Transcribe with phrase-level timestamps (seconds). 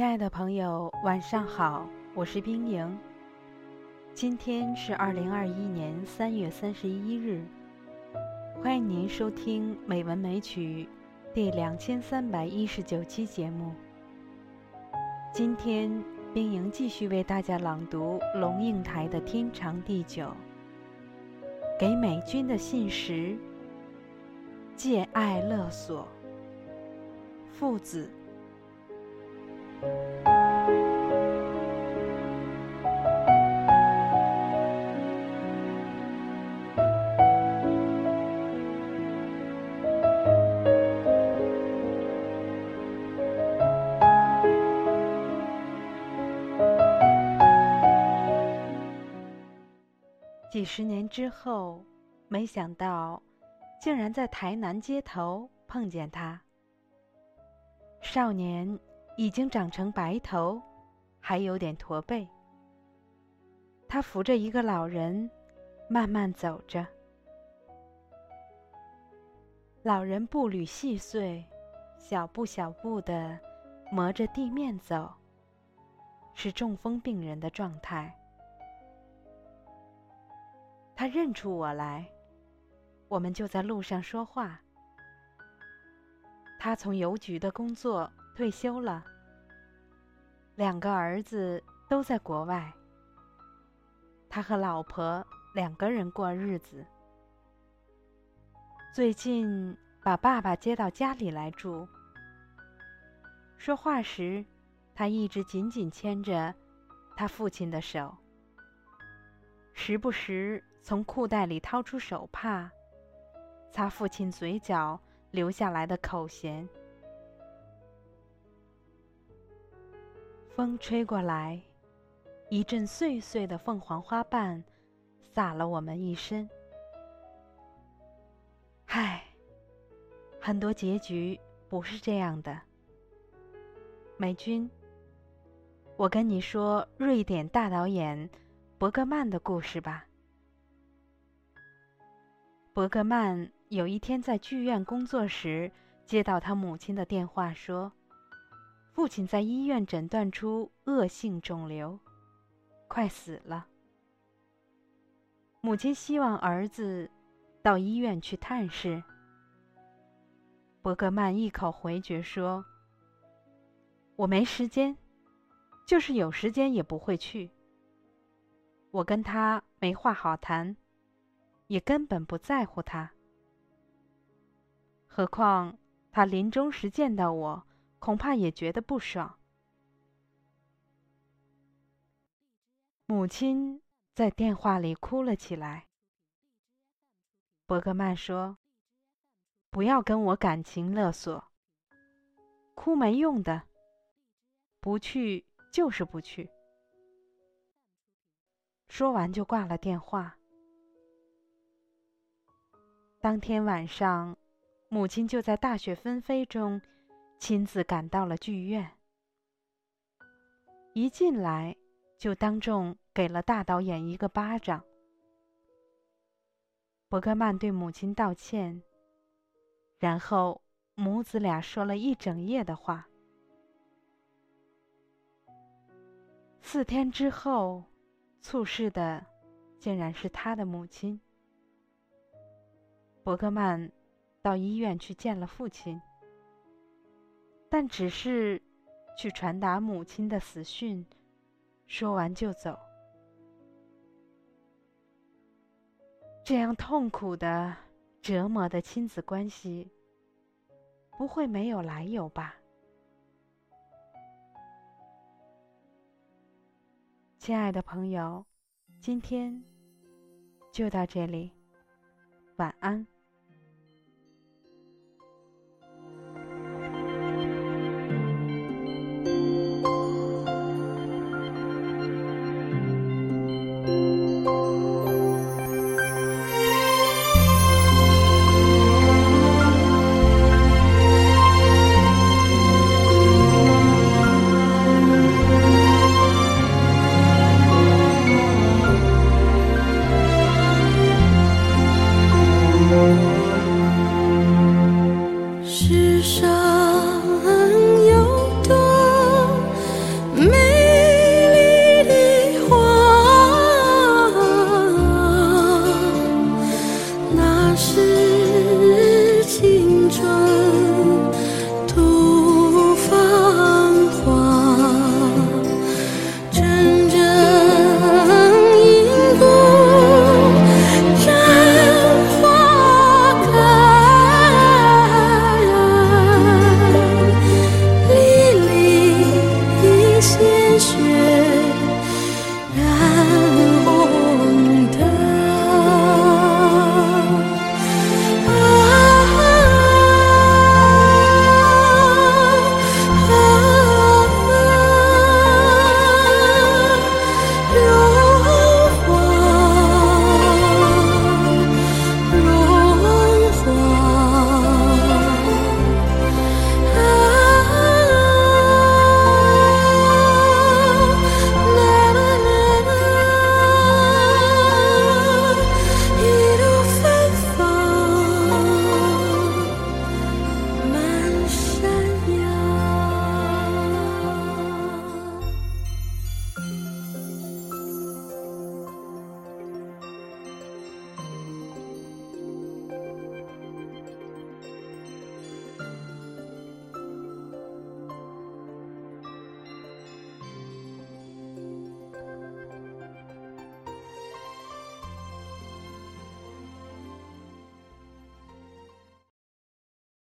[0.00, 2.98] 亲爱的朋友，晚上好，我是冰莹。
[4.14, 7.44] 今天是二零二一年三月三十一日，
[8.62, 10.88] 欢迎您收听《美文美曲》
[11.34, 13.74] 第两千三百一十九期节目。
[15.34, 20.24] 今天，冰莹继续为大家朗读龙应台的《天长地久》，
[21.78, 23.36] 给美军的信时，
[24.74, 26.08] 借爱勒索，
[27.52, 28.10] 父子。
[50.50, 51.82] 几十年之后，
[52.28, 53.22] 没想到，
[53.80, 56.38] 竟然在台南街头碰见他。
[58.02, 58.78] 少年。
[59.20, 60.58] 已经长成白头，
[61.20, 62.26] 还有点驼背。
[63.86, 65.30] 他扶着一个老人，
[65.90, 66.86] 慢慢走着。
[69.82, 71.44] 老人步履细碎，
[71.98, 73.38] 小步小步的
[73.92, 75.12] 磨着地面走，
[76.32, 78.18] 是中风病人的状态。
[80.96, 82.10] 他认出我来，
[83.06, 84.58] 我们就在路上说话。
[86.58, 88.10] 他从邮局的工作
[88.40, 89.04] 退休了。
[90.54, 92.72] 两个儿子都在国外，
[94.30, 96.82] 他和老婆两个人过日子。
[98.94, 101.86] 最近把爸爸接到家里来住。
[103.58, 104.42] 说话时，
[104.94, 106.54] 他一直紧紧牵着
[107.14, 108.16] 他父亲的手，
[109.74, 112.70] 时不时从裤袋里掏出手帕，
[113.70, 114.98] 擦父亲嘴角
[115.30, 116.66] 流下来的口涎。
[120.60, 121.58] 风吹过来，
[122.50, 124.62] 一阵碎碎的凤凰花瓣，
[125.32, 126.46] 洒了我们一身。
[128.84, 129.24] 唉，
[130.38, 132.60] 很多结局不是这样的。
[134.18, 134.70] 美军，
[135.96, 138.28] 我跟你说瑞典大导演
[138.76, 140.04] 伯格曼的故事吧。
[142.74, 145.72] 伯格曼有一天在剧院工作时，
[146.04, 147.90] 接到他母亲的电话，说。
[148.92, 151.98] 父亲在医院诊断出恶性肿瘤，
[152.88, 153.66] 快死了。
[155.62, 157.10] 母亲希望儿子
[157.62, 159.02] 到医院去探视。
[160.82, 162.64] 伯格曼一口回绝说
[164.16, 164.96] ：“我没时间，
[165.86, 167.50] 就是有时间也不会去。
[168.90, 170.76] 我跟他没话好谈，
[171.68, 173.12] 也根本不在乎他。
[175.06, 175.78] 何况
[176.10, 177.62] 他临终时见到我。”
[178.00, 179.38] 恐怕也觉得不爽。
[183.06, 183.82] 母亲
[184.14, 185.86] 在电话里哭了起来。
[187.66, 188.56] 伯格曼说
[189.70, 191.44] ：“不要跟我感情勒索，
[192.74, 193.62] 哭没用的，
[194.80, 196.50] 不去就是不去。”
[198.88, 200.36] 说完就挂了电话。
[203.20, 204.36] 当天晚上，
[204.88, 206.80] 母亲就在大雪纷飞中。
[207.40, 208.92] 亲自赶到了剧院，
[210.92, 211.74] 一进来
[212.18, 214.84] 就当众给了大导演一个巴掌。
[217.08, 218.82] 伯格曼对母亲道歉，
[219.98, 220.60] 然后
[220.94, 223.08] 母子俩说了一整夜的话。
[226.60, 227.82] 四天之后，
[228.42, 229.24] 猝逝的
[229.78, 231.18] 竟然是他的母亲。
[233.24, 233.90] 伯格曼
[234.42, 235.98] 到医院去见了父亲。
[237.70, 238.60] 但只是
[239.16, 241.06] 去传达母亲的死讯，
[241.86, 242.76] 说完就走。
[246.44, 247.76] 这样痛苦的、
[248.20, 249.88] 折磨的亲子关系，
[251.16, 252.56] 不会没有来由吧？
[257.38, 258.44] 亲爱的朋友，
[258.98, 259.62] 今天
[260.72, 261.52] 就到这里，
[262.56, 263.06] 晚安。
[307.80, 308.09] 是